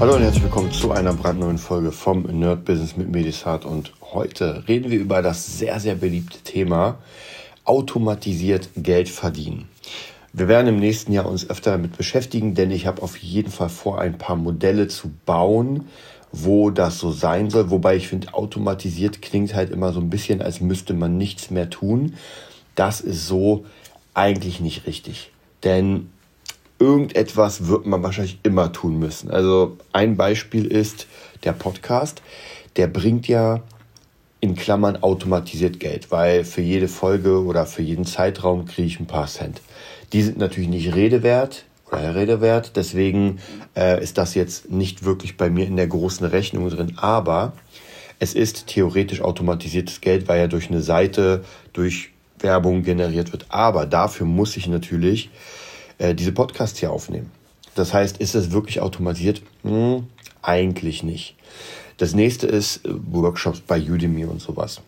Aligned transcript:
Hallo 0.00 0.14
und 0.14 0.22
herzlich 0.22 0.44
willkommen 0.44 0.72
zu 0.72 0.92
einer 0.92 1.12
brandneuen 1.12 1.58
Folge 1.58 1.92
vom 1.92 2.22
Nerd 2.22 2.64
Business 2.64 2.96
mit 2.96 3.10
Medisat 3.10 3.66
und 3.66 3.92
heute 4.00 4.64
reden 4.66 4.90
wir 4.90 4.98
über 4.98 5.20
das 5.20 5.58
sehr, 5.58 5.78
sehr 5.78 5.94
beliebte 5.94 6.38
Thema 6.38 6.96
automatisiert 7.66 8.70
Geld 8.76 9.10
verdienen. 9.10 9.68
Wir 10.32 10.48
werden 10.48 10.68
im 10.68 10.78
nächsten 10.78 11.12
Jahr 11.12 11.26
uns 11.26 11.50
öfter 11.50 11.72
damit 11.72 11.98
beschäftigen, 11.98 12.54
denn 12.54 12.70
ich 12.70 12.86
habe 12.86 13.02
auf 13.02 13.18
jeden 13.18 13.50
Fall 13.50 13.68
vor, 13.68 14.00
ein 14.00 14.16
paar 14.16 14.36
Modelle 14.36 14.88
zu 14.88 15.10
bauen, 15.26 15.90
wo 16.32 16.70
das 16.70 16.98
so 16.98 17.12
sein 17.12 17.50
soll. 17.50 17.68
Wobei 17.68 17.96
ich 17.96 18.08
finde, 18.08 18.32
automatisiert 18.32 19.20
klingt 19.20 19.54
halt 19.54 19.68
immer 19.68 19.92
so 19.92 20.00
ein 20.00 20.08
bisschen, 20.08 20.40
als 20.40 20.62
müsste 20.62 20.94
man 20.94 21.18
nichts 21.18 21.50
mehr 21.50 21.68
tun. 21.68 22.14
Das 22.74 23.02
ist 23.02 23.26
so 23.26 23.66
eigentlich 24.14 24.60
nicht 24.60 24.86
richtig. 24.86 25.30
Denn 25.62 26.08
irgendetwas 26.80 27.68
wird 27.68 27.86
man 27.86 28.02
wahrscheinlich 28.02 28.38
immer 28.42 28.72
tun 28.72 28.98
müssen. 28.98 29.30
Also 29.30 29.76
ein 29.92 30.16
Beispiel 30.16 30.66
ist 30.66 31.06
der 31.44 31.52
Podcast. 31.52 32.22
Der 32.76 32.86
bringt 32.86 33.28
ja 33.28 33.62
in 34.40 34.56
Klammern 34.56 35.02
automatisiert 35.02 35.78
Geld, 35.78 36.10
weil 36.10 36.44
für 36.44 36.62
jede 36.62 36.88
Folge 36.88 37.44
oder 37.44 37.66
für 37.66 37.82
jeden 37.82 38.06
Zeitraum 38.06 38.64
kriege 38.64 38.88
ich 38.88 38.98
ein 38.98 39.06
paar 39.06 39.26
Cent. 39.26 39.60
Die 40.14 40.22
sind 40.22 40.38
natürlich 40.38 40.70
nicht 40.70 40.94
Redewert 40.94 41.64
oder 41.92 42.14
Redewert, 42.14 42.72
deswegen 42.76 43.40
äh, 43.76 44.02
ist 44.02 44.16
das 44.16 44.34
jetzt 44.34 44.70
nicht 44.70 45.04
wirklich 45.04 45.36
bei 45.36 45.50
mir 45.50 45.66
in 45.66 45.76
der 45.76 45.88
großen 45.88 46.26
Rechnung 46.26 46.70
drin, 46.70 46.94
aber 46.96 47.52
es 48.18 48.34
ist 48.34 48.66
theoretisch 48.68 49.20
automatisiertes 49.20 50.00
Geld, 50.00 50.28
weil 50.28 50.40
ja 50.40 50.46
durch 50.46 50.70
eine 50.70 50.80
Seite, 50.80 51.44
durch 51.72 52.10
Werbung 52.38 52.82
generiert 52.82 53.32
wird. 53.32 53.46
Aber 53.48 53.86
dafür 53.86 54.26
muss 54.26 54.56
ich 54.56 54.66
natürlich 54.66 55.30
äh, 56.00 56.14
diese 56.14 56.32
Podcasts 56.32 56.80
hier 56.80 56.90
aufnehmen. 56.90 57.30
Das 57.74 57.94
heißt, 57.94 58.16
ist 58.18 58.34
es 58.34 58.50
wirklich 58.50 58.80
automatisiert? 58.80 59.42
Hm, 59.62 60.06
eigentlich 60.42 61.02
nicht. 61.02 61.36
Das 61.98 62.14
nächste 62.14 62.46
ist 62.46 62.84
äh, 62.84 62.90
Workshops 63.10 63.60
bei 63.60 63.80
Udemy 63.80 64.24
und 64.24 64.40
sowas. 64.40 64.80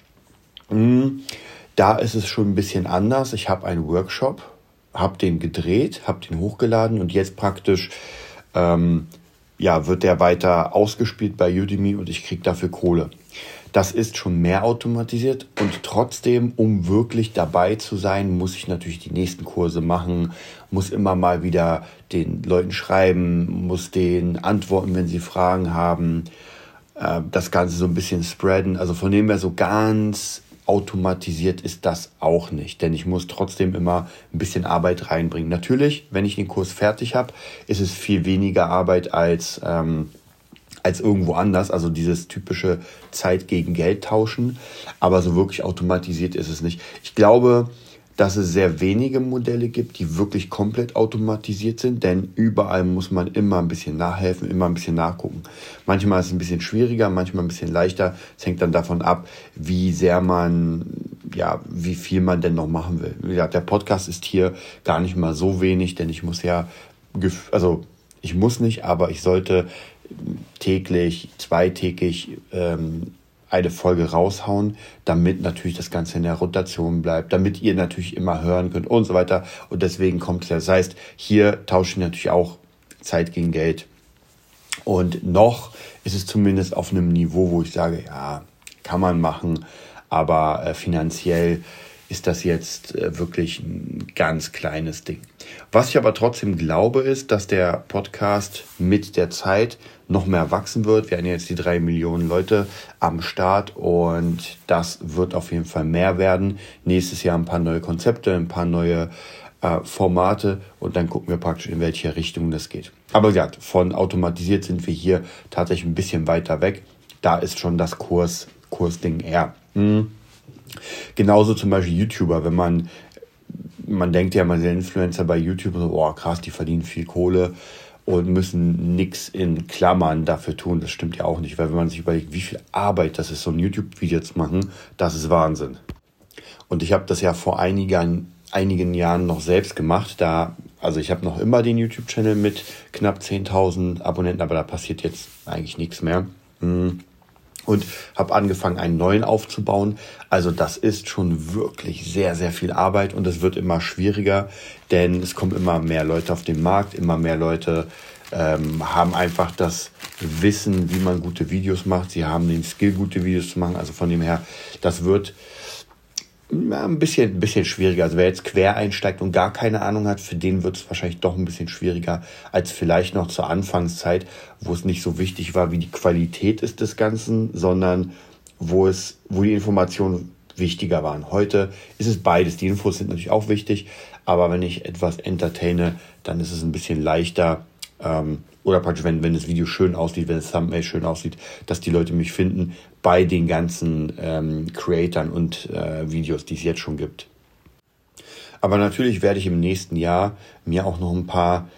Hm, 0.68 1.20
da 1.77 1.96
ist 1.96 2.14
es 2.14 2.27
schon 2.27 2.50
ein 2.50 2.55
bisschen 2.55 2.86
anders. 2.86 3.34
Ich 3.34 3.48
habe 3.48 3.66
einen 3.66 3.86
Workshop, 3.86 4.42
habe 4.94 5.18
den 5.18 5.38
gedreht, 5.38 6.02
habe 6.06 6.27
den 6.27 6.38
hochgeladen 6.38 7.00
und 7.00 7.12
jetzt 7.12 7.36
praktisch 7.36 7.90
ähm, 8.55 9.06
ja, 9.58 9.86
wird 9.86 10.02
der 10.02 10.18
weiter 10.18 10.74
ausgespielt 10.74 11.36
bei 11.36 11.52
Udemy 11.52 11.94
und 11.94 12.08
ich 12.08 12.24
kriege 12.24 12.42
dafür 12.42 12.70
Kohle. 12.70 13.10
Das 13.73 13.91
ist 13.91 14.19
schon 14.19 14.42
mehr 14.42 14.65
automatisiert 14.65 15.47
und 15.59 15.83
trotzdem, 15.83 16.53
um 16.56 16.87
wirklich 16.89 17.33
dabei 17.33 17.77
zu 17.77 17.97
sein, 17.97 18.37
muss 18.37 18.55
ich 18.55 18.69
natürlich 18.69 18.98
die 18.98 19.12
nächsten 19.12 19.45
Kurse 19.45 19.81
machen, 19.81 20.33
muss 20.70 20.91
immer 20.91 21.17
mal 21.17 21.42
wieder 21.42 21.87
den 22.12 22.42
Leuten 22.42 22.73
schreiben, 22.73 23.67
muss 23.67 23.91
denen 23.91 24.37
antworten, 24.37 24.95
wenn 24.95 25.09
sie 25.09 25.20
Fragen 25.20 25.73
haben, 25.73 26.25
äh, 26.97 27.23
das 27.31 27.51
Ganze 27.51 27.77
so 27.77 27.87
ein 27.87 27.95
bisschen 27.95 28.23
spreaden. 28.23 28.77
Also 28.77 28.92
von 28.92 29.11
dem 29.11 29.29
her 29.29 29.39
so 29.39 29.55
ganz 29.55 30.42
automatisiert 30.67 31.61
ist 31.63 31.86
das 31.86 32.13
auch 32.20 32.51
nicht, 32.51 32.83
denn 32.83 32.92
ich 32.92 33.07
muss 33.07 33.27
trotzdem 33.27 33.75
immer 33.75 34.08
ein 34.33 34.39
bisschen 34.39 34.64
Arbeit 34.64 35.11
reinbringen. 35.11 35.48
Natürlich, 35.48 36.07
wenn 36.11 36.25
ich 36.25 36.36
den 36.36 36.46
Kurs 36.46 36.70
fertig 36.70 37.14
habe, 37.14 37.33
ist 37.67 37.80
es 37.80 37.91
viel 37.91 38.25
weniger 38.25 38.69
Arbeit 38.69 39.13
als 39.13 39.61
ähm, 39.64 40.11
als 40.83 41.01
irgendwo 41.01 41.35
anders. 41.35 41.70
Also 41.70 41.89
dieses 41.89 42.29
typische 42.29 42.81
Zeit 43.11 43.48
gegen 43.48 43.75
Geld 43.75 44.05
tauschen. 44.05 44.59
Aber 45.01 45.23
so 45.23 45.35
wirklich 45.37 45.65
automatisiert 45.65 46.35
ist 46.35 46.48
es 46.48 46.61
nicht. 46.61 46.81
Ich 47.03 47.15
glaube, 47.15 47.69
dass 48.17 48.37
es 48.37 48.53
sehr 48.53 48.81
wenige 48.81 49.20
Modelle 49.20 49.69
gibt, 49.69 49.98
die 49.98 50.17
wirklich 50.17 50.51
komplett 50.51 50.97
automatisiert 50.97 51.81
sind, 51.81 52.05
denn 52.05 52.31
überall 52.35 52.85
muss 52.85 53.11
man 53.11 53.29
immer 53.29 53.59
ein 53.59 53.69
bisschen 53.69 53.97
nachhelfen, 53.97 54.51
immer 54.51 54.67
ein 54.67 54.75
bisschen 54.75 54.95
nachgucken. 54.95 55.43
Manchmal 55.87 56.20
ist 56.20 56.27
es 56.27 56.33
ein 56.33 56.39
bisschen 56.39 56.61
schwieriger, 56.61 57.09
manchmal 57.09 57.45
ein 57.45 57.49
bisschen 57.49 57.73
leichter. 57.73 58.14
Es 58.37 58.45
hängt 58.45 58.61
dann 58.61 58.73
davon 58.73 59.03
ab, 59.03 59.29
wie 59.55 59.93
sehr 59.93 60.20
man, 60.20 60.85
ja, 61.35 61.61
wie 61.69 61.95
viel 61.95 62.20
man 62.20 62.41
denn 62.41 62.55
noch 62.55 62.69
machen 62.69 63.01
will. 63.01 63.14
Wie 63.23 63.31
gesagt, 63.31 63.55
der 63.55 63.61
Podcast 63.61 64.09
ist 64.09 64.25
hier 64.25 64.53
gar 64.85 65.01
nicht 65.01 65.17
mal 65.17 65.35
so 65.35 65.61
wenig, 65.61 65.95
denn 65.95 66.11
ich 66.11 66.23
muss 66.23 66.43
ja, 66.43 66.69
also 67.51 67.85
ich 68.20 68.35
muss 68.35 68.61
nicht, 68.61 68.85
aber 68.85 69.11
ich 69.11 69.23
sollte 69.23 69.67
täglich, 70.58 71.28
zweitägig 71.39 72.39
ähm, 72.52 73.14
eine 73.50 73.70
Folge 73.70 74.11
raushauen, 74.11 74.77
damit 75.05 75.42
natürlich 75.42 75.77
das 75.77 75.90
Ganze 75.90 76.17
in 76.17 76.23
der 76.23 76.34
Rotation 76.34 77.02
bleibt, 77.02 77.33
damit 77.34 77.61
ihr 77.61 77.74
natürlich 77.74 78.17
immer 78.17 78.42
hören 78.42 78.72
könnt 78.72 78.86
und 78.86 79.05
so 79.05 79.12
weiter. 79.12 79.45
Und 79.68 79.83
deswegen 79.83 80.18
kommt 80.20 80.45
es 80.45 80.51
ja. 80.51 80.56
Das 80.56 80.68
heißt, 80.68 80.96
hier 81.17 81.67
tauschen 81.67 82.01
wir 82.01 82.06
natürlich 82.06 82.30
auch 82.30 82.56
Zeit 83.02 83.33
gegen 83.33 83.52
Geld. 83.52 83.86
Und 84.84 85.22
noch 85.24 85.72
ist 86.05 86.14
es 86.14 86.24
zumindest 86.24 86.74
auf 86.74 86.92
einem 86.92 87.08
Niveau, 87.08 87.51
wo 87.51 87.62
ich 87.62 87.72
sage, 87.72 88.02
ja, 88.06 88.42
kann 88.83 89.01
man 89.01 89.20
machen, 89.20 89.67
aber 90.08 90.64
äh, 90.67 90.74
finanziell 90.74 91.62
ist 92.12 92.27
das 92.27 92.45
jetzt 92.45 92.95
äh, 92.95 93.18
wirklich 93.18 93.61
ein 93.61 94.06
ganz 94.14 94.52
kleines 94.52 95.02
Ding. 95.02 95.23
Was 95.73 95.89
ich 95.89 95.96
aber 95.96 96.12
trotzdem 96.12 96.58
glaube, 96.58 97.00
ist, 97.00 97.33
dass 97.33 97.46
der 97.46 97.84
Podcast 97.89 98.64
mit 98.78 99.17
der 99.17 99.30
Zeit 99.30 99.78
noch 100.08 100.27
mehr 100.27 100.51
wachsen 100.51 100.84
wird. 100.84 101.11
Wir 101.11 101.17
haben 101.17 101.24
jetzt 101.24 101.48
die 101.48 101.55
drei 101.55 101.80
Millionen 101.80 102.28
Leute 102.28 102.67
am 103.01 103.22
Start 103.22 103.74
und 103.77 104.58
das 104.67 104.98
wird 105.01 105.34
auf 105.34 105.52
jeden 105.52 105.64
Fall 105.64 105.84
mehr 105.84 106.18
werden. 106.18 106.58
Nächstes 106.84 107.22
Jahr 107.22 107.39
ein 107.39 107.46
paar 107.46 107.58
neue 107.58 107.80
Konzepte, 107.80 108.34
ein 108.34 108.46
paar 108.46 108.67
neue 108.67 109.08
äh, 109.62 109.78
Formate 109.83 110.61
und 110.80 110.96
dann 110.96 111.08
gucken 111.08 111.30
wir 111.30 111.39
praktisch, 111.39 111.68
in 111.68 111.80
welche 111.80 112.14
Richtung 112.14 112.51
das 112.51 112.68
geht. 112.68 112.92
Aber 113.14 113.30
ja, 113.30 113.48
von 113.58 113.95
automatisiert 113.95 114.64
sind 114.64 114.86
wir 114.86 114.92
hier 114.92 115.22
tatsächlich 115.48 115.86
ein 115.86 115.95
bisschen 115.95 116.27
weiter 116.27 116.61
weg. 116.61 116.83
Da 117.22 117.39
ist 117.39 117.58
schon 117.58 117.78
das 117.78 117.96
Kurs, 117.96 118.48
Kursding 118.68 119.20
eher. 119.20 119.55
Hm. 119.72 120.11
Genauso 121.14 121.55
zum 121.55 121.70
Beispiel 121.70 121.98
YouTuber, 121.98 122.44
wenn 122.44 122.55
man, 122.55 122.88
man 123.86 124.12
denkt 124.12 124.34
ja, 124.34 124.44
man 124.44 124.60
ist 124.60 124.66
Influencer 124.66 125.24
bei 125.24 125.36
YouTube, 125.36 125.74
so, 125.74 125.90
oh 125.92 126.12
krass, 126.12 126.40
die 126.40 126.50
verdienen 126.50 126.83
viel 126.83 127.05
Kohle 127.05 127.52
und 128.05 128.28
müssen 128.28 128.96
nichts 128.96 129.28
in 129.28 129.66
Klammern 129.66 130.25
dafür 130.25 130.56
tun. 130.56 130.81
Das 130.81 130.90
stimmt 130.90 131.16
ja 131.16 131.25
auch 131.25 131.40
nicht, 131.40 131.58
weil 131.58 131.69
wenn 131.69 131.76
man 131.76 131.88
sich 131.88 132.00
überlegt, 132.00 132.32
wie 132.32 132.40
viel 132.40 132.60
Arbeit 132.72 133.19
das 133.19 133.31
ist, 133.31 133.43
so 133.43 133.50
ein 133.50 133.58
YouTube-Video 133.58 134.20
zu 134.20 134.38
machen, 134.38 134.70
das 134.96 135.14
ist 135.14 135.31
Wahnsinn. 135.31 135.76
Und 136.69 136.82
ich 136.82 136.93
habe 136.93 137.04
das 137.06 137.20
ja 137.20 137.34
vor 137.34 137.58
einigen, 137.58 138.32
einigen 138.50 138.94
Jahren 138.94 139.26
noch 139.26 139.40
selbst 139.40 139.76
gemacht. 139.76 140.20
Da, 140.20 140.56
also 140.81 140.99
ich 140.99 141.10
habe 141.10 141.25
noch 141.25 141.38
immer 141.38 141.62
den 141.62 141.78
YouTube-Channel 141.78 142.34
mit 142.34 142.64
knapp 142.93 143.19
10.000 143.19 144.02
Abonnenten, 144.02 144.43
aber 144.43 144.54
da 144.54 144.62
passiert 144.62 145.02
jetzt 145.02 145.28
eigentlich 145.46 145.78
nichts 145.78 146.02
mehr. 146.02 146.26
Hm 146.60 147.00
und 147.64 147.84
habe 148.17 148.34
angefangen, 148.34 148.78
einen 148.78 148.96
neuen 148.96 149.25
aufzubauen. 149.25 149.99
Also 150.31 150.50
das 150.50 150.76
ist 150.76 151.08
schon 151.08 151.55
wirklich 151.55 152.12
sehr, 152.12 152.34
sehr 152.34 152.52
viel 152.52 152.73
Arbeit 152.73 153.14
und 153.14 153.26
es 153.26 153.40
wird 153.40 153.56
immer 153.56 153.81
schwieriger, 153.81 154.49
denn 154.90 155.23
es 155.23 155.34
kommen 155.34 155.55
immer 155.56 155.78
mehr 155.78 156.05
Leute 156.05 156.32
auf 156.32 156.43
den 156.43 156.62
Markt, 156.62 156.94
immer 156.94 157.17
mehr 157.17 157.37
Leute 157.37 157.87
ähm, 158.32 158.94
haben 158.94 159.14
einfach 159.14 159.50
das 159.54 159.90
Wissen, 160.20 160.92
wie 160.92 160.98
man 160.98 161.20
gute 161.20 161.50
Videos 161.50 161.87
macht. 161.87 162.12
Sie 162.12 162.25
haben 162.25 162.48
den 162.48 162.64
Skill, 162.64 162.92
gute 162.92 163.25
Videos 163.25 163.50
zu 163.50 163.58
machen. 163.58 163.76
Also 163.76 163.92
von 163.92 164.08
dem 164.08 164.22
her, 164.22 164.42
das 164.81 165.04
wird 165.04 165.34
ein 166.52 166.99
bisschen, 166.99 167.37
ein 167.37 167.40
bisschen 167.40 167.64
schwieriger. 167.64 168.04
Also 168.04 168.16
wer 168.16 168.26
jetzt 168.26 168.44
quer 168.44 168.76
einsteigt 168.76 169.22
und 169.22 169.32
gar 169.32 169.52
keine 169.52 169.81
Ahnung 169.82 170.06
hat, 170.06 170.20
für 170.20 170.37
den 170.37 170.62
wird 170.62 170.76
es 170.76 170.88
wahrscheinlich 170.88 171.20
doch 171.20 171.37
ein 171.37 171.44
bisschen 171.44 171.69
schwieriger 171.69 172.22
als 172.52 172.70
vielleicht 172.70 173.14
noch 173.14 173.28
zur 173.28 173.49
Anfangszeit, 173.49 174.26
wo 174.60 174.75
es 174.75 174.84
nicht 174.84 175.02
so 175.02 175.19
wichtig 175.19 175.54
war, 175.54 175.72
wie 175.72 175.78
die 175.78 175.90
Qualität 175.90 176.60
ist 176.62 176.81
des 176.81 176.96
Ganzen, 176.96 177.50
sondern 177.54 178.12
wo 178.58 178.87
es, 178.87 179.19
wo 179.28 179.43
die 179.43 179.54
Informationen 179.54 180.34
wichtiger 180.56 181.02
waren. 181.02 181.31
Heute 181.31 181.72
ist 181.96 182.06
es 182.06 182.22
beides. 182.22 182.58
Die 182.58 182.66
Infos 182.66 182.99
sind 182.99 183.08
natürlich 183.08 183.31
auch 183.31 183.49
wichtig, 183.49 183.87
aber 184.26 184.50
wenn 184.50 184.62
ich 184.62 184.84
etwas 184.84 185.19
entertaine, 185.19 185.94
dann 186.22 186.38
ist 186.38 186.52
es 186.52 186.62
ein 186.62 186.72
bisschen 186.72 187.02
leichter, 187.02 187.64
ähm, 188.00 188.38
oder 188.64 188.81
praktisch, 188.81 189.05
wenn, 189.05 189.23
wenn 189.23 189.35
das 189.35 189.49
Video 189.49 189.67
schön 189.67 189.94
aussieht, 189.94 190.29
wenn 190.29 190.37
das 190.37 190.50
Thumbnail 190.50 190.82
schön 190.82 191.05
aussieht, 191.05 191.37
dass 191.67 191.81
die 191.81 191.91
Leute 191.91 192.12
mich 192.12 192.32
finden 192.32 192.75
bei 193.03 193.25
den 193.25 193.47
ganzen 193.47 194.12
ähm, 194.20 194.73
Creatoren 194.73 195.31
und 195.31 195.69
äh, 195.70 196.11
Videos, 196.11 196.44
die 196.44 196.55
es 196.55 196.62
jetzt 196.62 196.81
schon 196.81 196.97
gibt. 196.97 197.26
Aber 198.61 198.79
natürlich 198.79 199.23
werde 199.23 199.41
ich 199.41 199.47
im 199.47 199.59
nächsten 199.59 199.97
Jahr 199.97 200.37
mir 200.64 200.87
auch 200.87 201.00
noch 201.00 201.12
ein 201.12 201.26
paar 201.26 201.69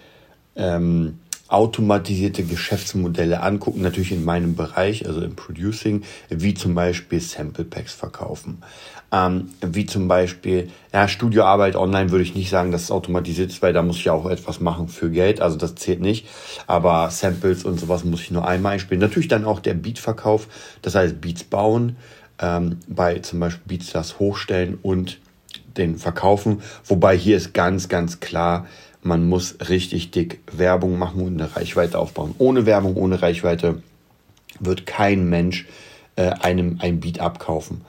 ähm, 0.55 1.19
automatisierte 1.47 2.43
Geschäftsmodelle 2.43 3.41
angucken, 3.41 3.81
natürlich 3.81 4.11
in 4.11 4.25
meinem 4.25 4.55
Bereich, 4.55 5.05
also 5.07 5.21
im 5.21 5.35
Producing, 5.35 6.03
wie 6.29 6.55
zum 6.55 6.73
Beispiel 6.73 7.19
Sample 7.19 7.65
Packs 7.65 7.93
verkaufen. 7.93 8.63
Ähm, 9.11 9.49
wie 9.61 9.85
zum 9.85 10.07
Beispiel, 10.07 10.69
ja, 10.91 11.07
Studioarbeit 11.07 11.75
online 11.75 12.09
würde 12.09 12.23
ich 12.23 12.33
nicht 12.33 12.49
sagen, 12.49 12.71
dass 12.71 12.83
es 12.83 12.91
automatisiert 12.91 13.51
ist, 13.51 13.61
weil 13.61 13.73
da 13.73 13.83
muss 13.83 13.97
ich 13.97 14.05
ja 14.05 14.13
auch 14.13 14.27
etwas 14.27 14.59
machen 14.59 14.87
für 14.87 15.11
Geld, 15.11 15.39
also 15.39 15.55
das 15.57 15.75
zählt 15.75 16.01
nicht. 16.01 16.27
Aber 16.65 17.11
Samples 17.11 17.63
und 17.63 17.79
sowas 17.79 18.03
muss 18.03 18.21
ich 18.21 18.31
nur 18.31 18.47
einmal 18.47 18.73
einspielen. 18.73 18.99
Natürlich 18.99 19.27
dann 19.27 19.45
auch 19.45 19.59
der 19.59 19.75
Beatverkauf, 19.75 20.47
das 20.81 20.95
heißt 20.95 21.21
Beats 21.21 21.43
bauen, 21.43 21.97
ähm, 22.39 22.79
bei 22.87 23.19
zum 23.19 23.39
Beispiel 23.39 23.77
Beatstars 23.77 24.17
hochstellen 24.17 24.79
und 24.81 25.19
den 25.77 25.97
verkaufen. 25.97 26.61
Wobei 26.85 27.15
hier 27.15 27.37
ist 27.37 27.53
ganz, 27.53 27.87
ganz 27.87 28.19
klar, 28.19 28.65
man 29.05 29.29
muss 29.29 29.57
richtig 29.69 30.11
dick 30.11 30.39
Werbung 30.51 30.97
machen 30.97 31.21
und 31.21 31.39
eine 31.39 31.55
Reichweite 31.55 31.99
aufbauen. 31.99 32.33
Ohne 32.39 32.65
Werbung, 32.65 32.95
ohne 32.95 33.21
Reichweite 33.21 33.83
wird 34.59 34.85
kein 34.87 35.29
Mensch 35.29 35.67
äh, 36.15 36.31
einem 36.41 36.79
ein 36.81 36.99
Beat 36.99 37.19
abkaufen. 37.19 37.81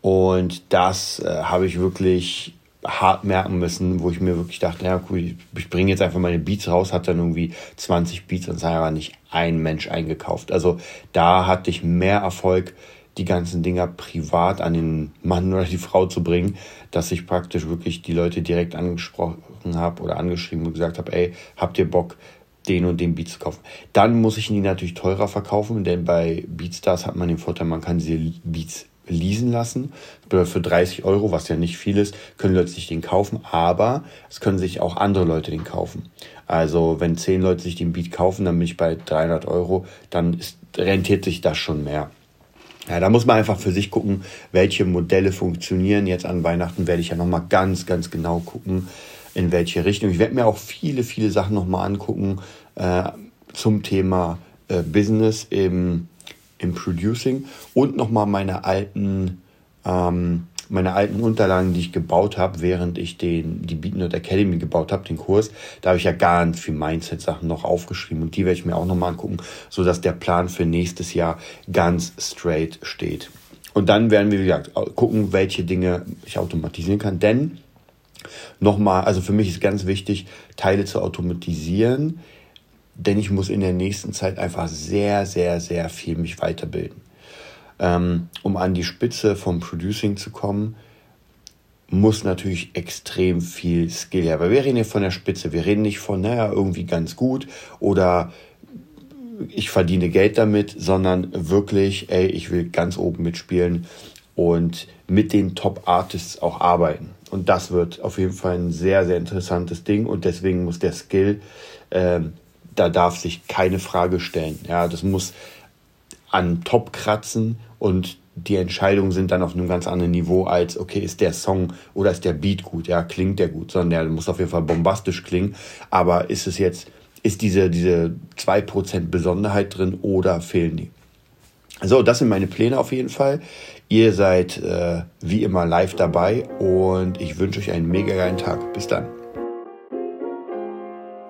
Und 0.00 0.72
das 0.72 1.20
äh, 1.20 1.42
habe 1.44 1.66
ich 1.66 1.78
wirklich 1.78 2.54
hart 2.84 3.24
merken 3.24 3.58
müssen, 3.58 4.00
wo 4.00 4.10
ich 4.10 4.20
mir 4.20 4.36
wirklich 4.36 4.58
dachte, 4.58 4.84
ja 4.84 5.00
cool, 5.08 5.36
ich 5.56 5.70
bringe 5.70 5.90
jetzt 5.90 6.02
einfach 6.02 6.18
meine 6.18 6.38
Beats 6.38 6.68
raus, 6.68 6.92
hat 6.92 7.06
dann 7.06 7.18
irgendwie 7.18 7.52
20 7.76 8.26
Beats 8.26 8.48
und 8.48 8.62
hat 8.62 8.72
aber 8.72 8.90
nicht 8.90 9.12
ein 9.30 9.58
Mensch 9.58 9.88
eingekauft. 9.88 10.50
Also 10.50 10.78
da 11.12 11.46
hatte 11.46 11.70
ich 11.70 11.84
mehr 11.84 12.18
Erfolg, 12.18 12.74
die 13.18 13.24
ganzen 13.24 13.62
Dinger 13.62 13.86
privat 13.86 14.60
an 14.60 14.74
den 14.74 15.12
Mann 15.22 15.52
oder 15.52 15.64
die 15.64 15.78
Frau 15.78 16.06
zu 16.06 16.22
bringen, 16.22 16.56
dass 16.90 17.12
ich 17.12 17.26
praktisch 17.26 17.66
wirklich 17.66 18.02
die 18.02 18.12
Leute 18.12 18.42
direkt 18.42 18.74
angesprochen 18.74 19.42
habe 19.74 20.02
oder 20.02 20.18
angeschrieben 20.18 20.66
und 20.66 20.74
gesagt 20.74 20.98
habe, 20.98 21.12
ey, 21.12 21.32
habt 21.56 21.78
ihr 21.78 21.90
Bock, 21.90 22.16
den 22.68 22.84
und 22.84 23.00
den 23.00 23.14
Beat 23.14 23.28
zu 23.28 23.38
kaufen. 23.38 23.60
Dann 23.92 24.20
muss 24.20 24.38
ich 24.38 24.50
ihn 24.50 24.62
natürlich 24.62 24.94
teurer 24.94 25.28
verkaufen, 25.28 25.84
denn 25.84 26.04
bei 26.04 26.44
Beatstars 26.48 27.06
hat 27.06 27.16
man 27.16 27.28
den 27.28 27.38
Vorteil, 27.38 27.66
man 27.66 27.80
kann 27.80 27.98
diese 27.98 28.18
Beats 28.44 28.86
leasen 29.08 29.52
lassen. 29.52 29.92
Für 30.28 30.60
30 30.60 31.04
Euro, 31.04 31.30
was 31.30 31.46
ja 31.48 31.56
nicht 31.56 31.78
viel 31.78 31.96
ist, 31.96 32.16
können 32.38 32.56
Leute 32.56 32.70
sich 32.70 32.88
den 32.88 33.02
kaufen, 33.02 33.40
aber 33.50 34.02
es 34.28 34.40
können 34.40 34.58
sich 34.58 34.80
auch 34.80 34.96
andere 34.96 35.24
Leute 35.24 35.52
den 35.52 35.62
kaufen. 35.62 36.10
Also 36.46 36.96
wenn 36.98 37.16
10 37.16 37.40
Leute 37.40 37.62
sich 37.62 37.76
den 37.76 37.92
Beat 37.92 38.10
kaufen, 38.10 38.44
dann 38.44 38.58
bin 38.58 38.64
ich 38.64 38.76
bei 38.76 38.96
300 38.96 39.46
Euro, 39.46 39.86
dann 40.10 40.34
ist, 40.34 40.58
rentiert 40.76 41.24
sich 41.24 41.40
das 41.40 41.56
schon 41.56 41.84
mehr. 41.84 42.10
Ja, 42.88 43.00
da 43.00 43.08
muss 43.08 43.26
man 43.26 43.36
einfach 43.36 43.58
für 43.58 43.72
sich 43.72 43.90
gucken, 43.90 44.22
welche 44.52 44.84
Modelle 44.84 45.32
funktionieren. 45.32 46.06
Jetzt 46.06 46.24
an 46.24 46.44
Weihnachten 46.44 46.86
werde 46.86 47.00
ich 47.00 47.08
ja 47.08 47.16
nochmal 47.16 47.42
ganz, 47.48 47.86
ganz 47.86 48.10
genau 48.10 48.40
gucken, 48.40 48.88
in 49.34 49.50
welche 49.50 49.84
Richtung. 49.84 50.10
Ich 50.10 50.18
werde 50.18 50.34
mir 50.34 50.46
auch 50.46 50.56
viele, 50.56 51.02
viele 51.02 51.30
Sachen 51.30 51.54
nochmal 51.54 51.86
angucken 51.86 52.38
äh, 52.76 53.04
zum 53.52 53.82
Thema 53.82 54.38
äh, 54.68 54.82
Business 54.82 55.46
im, 55.50 56.08
im 56.58 56.74
Producing 56.74 57.46
und 57.74 57.96
nochmal 57.96 58.26
meine 58.26 58.64
alten 58.64 59.42
ähm, 59.84 60.46
meine 60.68 60.94
alten 60.94 61.20
Unterlagen, 61.20 61.74
die 61.74 61.80
ich 61.80 61.92
gebaut 61.92 62.38
habe, 62.38 62.60
während 62.60 62.98
ich 62.98 63.18
den, 63.18 63.62
die 63.62 63.74
BeatNerd 63.74 64.14
Academy 64.14 64.58
gebaut 64.58 64.92
habe, 64.92 65.06
den 65.06 65.16
Kurs, 65.16 65.50
da 65.80 65.90
habe 65.90 65.98
ich 65.98 66.04
ja 66.04 66.12
ganz 66.12 66.60
viel 66.60 66.74
Mindset-Sachen 66.74 67.48
noch 67.48 67.64
aufgeschrieben 67.64 68.22
und 68.22 68.36
die 68.36 68.44
werde 68.44 68.58
ich 68.58 68.66
mir 68.66 68.76
auch 68.76 68.86
nochmal 68.86 69.10
angucken, 69.10 69.38
sodass 69.70 70.00
der 70.00 70.12
Plan 70.12 70.48
für 70.48 70.64
nächstes 70.64 71.14
Jahr 71.14 71.38
ganz 71.70 72.12
straight 72.18 72.78
steht. 72.82 73.30
Und 73.74 73.88
dann 73.88 74.10
werden 74.10 74.30
wir, 74.30 74.40
wie 74.40 74.44
gesagt, 74.44 74.72
gucken, 74.94 75.32
welche 75.32 75.64
Dinge 75.64 76.06
ich 76.24 76.38
automatisieren 76.38 76.98
kann, 76.98 77.18
denn 77.18 77.58
nochmal, 78.58 79.04
also 79.04 79.20
für 79.20 79.32
mich 79.32 79.48
ist 79.48 79.60
ganz 79.60 79.86
wichtig, 79.86 80.26
Teile 80.56 80.84
zu 80.84 81.02
automatisieren, 81.02 82.20
denn 82.94 83.18
ich 83.18 83.30
muss 83.30 83.50
in 83.50 83.60
der 83.60 83.74
nächsten 83.74 84.14
Zeit 84.14 84.38
einfach 84.38 84.68
sehr, 84.68 85.26
sehr, 85.26 85.60
sehr 85.60 85.90
viel 85.90 86.16
mich 86.16 86.40
weiterbilden 86.40 87.05
ähm, 87.78 88.28
um 88.42 88.56
an 88.56 88.74
die 88.74 88.84
Spitze 88.84 89.36
vom 89.36 89.60
Producing 89.60 90.16
zu 90.16 90.30
kommen, 90.30 90.76
muss 91.88 92.24
natürlich 92.24 92.70
extrem 92.74 93.40
viel 93.40 93.90
Skill 93.90 94.24
her. 94.24 94.34
Aber 94.34 94.50
wir 94.50 94.64
reden 94.64 94.76
hier 94.76 94.84
von 94.84 95.02
der 95.02 95.10
Spitze. 95.10 95.52
Wir 95.52 95.66
reden 95.66 95.82
nicht 95.82 96.00
von, 96.00 96.20
naja, 96.20 96.50
irgendwie 96.50 96.84
ganz 96.84 97.16
gut 97.16 97.46
oder 97.78 98.32
ich 99.50 99.70
verdiene 99.70 100.08
Geld 100.08 100.38
damit, 100.38 100.74
sondern 100.76 101.28
wirklich, 101.32 102.10
ey, 102.10 102.26
ich 102.26 102.50
will 102.50 102.70
ganz 102.70 102.96
oben 102.96 103.22
mitspielen 103.22 103.86
und 104.34 104.88
mit 105.06 105.32
den 105.32 105.54
Top-Artists 105.54 106.40
auch 106.42 106.60
arbeiten. 106.60 107.10
Und 107.30 107.48
das 107.48 107.70
wird 107.70 108.00
auf 108.00 108.18
jeden 108.18 108.32
Fall 108.32 108.56
ein 108.56 108.72
sehr, 108.72 109.04
sehr 109.04 109.16
interessantes 109.16 109.84
Ding 109.84 110.06
und 110.06 110.24
deswegen 110.24 110.64
muss 110.64 110.78
der 110.78 110.92
Skill, 110.92 111.40
äh, 111.90 112.20
da 112.74 112.88
darf 112.88 113.18
sich 113.18 113.46
keine 113.46 113.78
Frage 113.78 114.20
stellen. 114.20 114.58
Ja, 114.68 114.88
das 114.88 115.02
muss 115.02 115.32
an 116.36 116.62
Top 116.64 116.92
kratzen 116.92 117.56
und 117.78 118.18
die 118.34 118.56
Entscheidungen 118.56 119.12
sind 119.12 119.30
dann 119.30 119.42
auf 119.42 119.54
einem 119.54 119.66
ganz 119.66 119.86
anderen 119.86 120.10
Niveau 120.10 120.44
als, 120.44 120.78
okay, 120.78 120.98
ist 121.00 121.22
der 121.22 121.32
Song 121.32 121.72
oder 121.94 122.10
ist 122.10 122.26
der 122.26 122.34
Beat 122.34 122.62
gut? 122.62 122.86
Ja, 122.86 123.02
klingt 123.02 123.38
der 123.38 123.48
gut, 123.48 123.70
sondern 123.70 123.90
der 123.90 124.04
muss 124.04 124.28
auf 124.28 124.38
jeden 124.38 124.50
Fall 124.50 124.62
bombastisch 124.62 125.24
klingen. 125.24 125.54
Aber 125.90 126.28
ist 126.28 126.46
es 126.46 126.58
jetzt, 126.58 126.88
ist 127.22 127.40
diese, 127.40 127.70
diese 127.70 128.14
2% 128.38 129.08
Besonderheit 129.10 129.76
drin 129.76 129.98
oder 130.02 130.42
fehlen 130.42 130.76
die? 130.76 130.90
So, 131.82 132.02
das 132.02 132.18
sind 132.18 132.28
meine 132.28 132.46
Pläne 132.46 132.78
auf 132.78 132.92
jeden 132.92 133.08
Fall. 133.08 133.40
Ihr 133.88 134.12
seid 134.12 134.58
äh, 134.58 135.02
wie 135.20 135.42
immer 135.42 135.64
live 135.64 135.94
dabei 135.94 136.44
und 136.58 137.20
ich 137.20 137.38
wünsche 137.38 137.60
euch 137.60 137.70
einen 137.70 137.88
mega 137.88 138.14
geilen 138.14 138.36
Tag. 138.36 138.74
Bis 138.74 138.86
dann. 138.86 139.15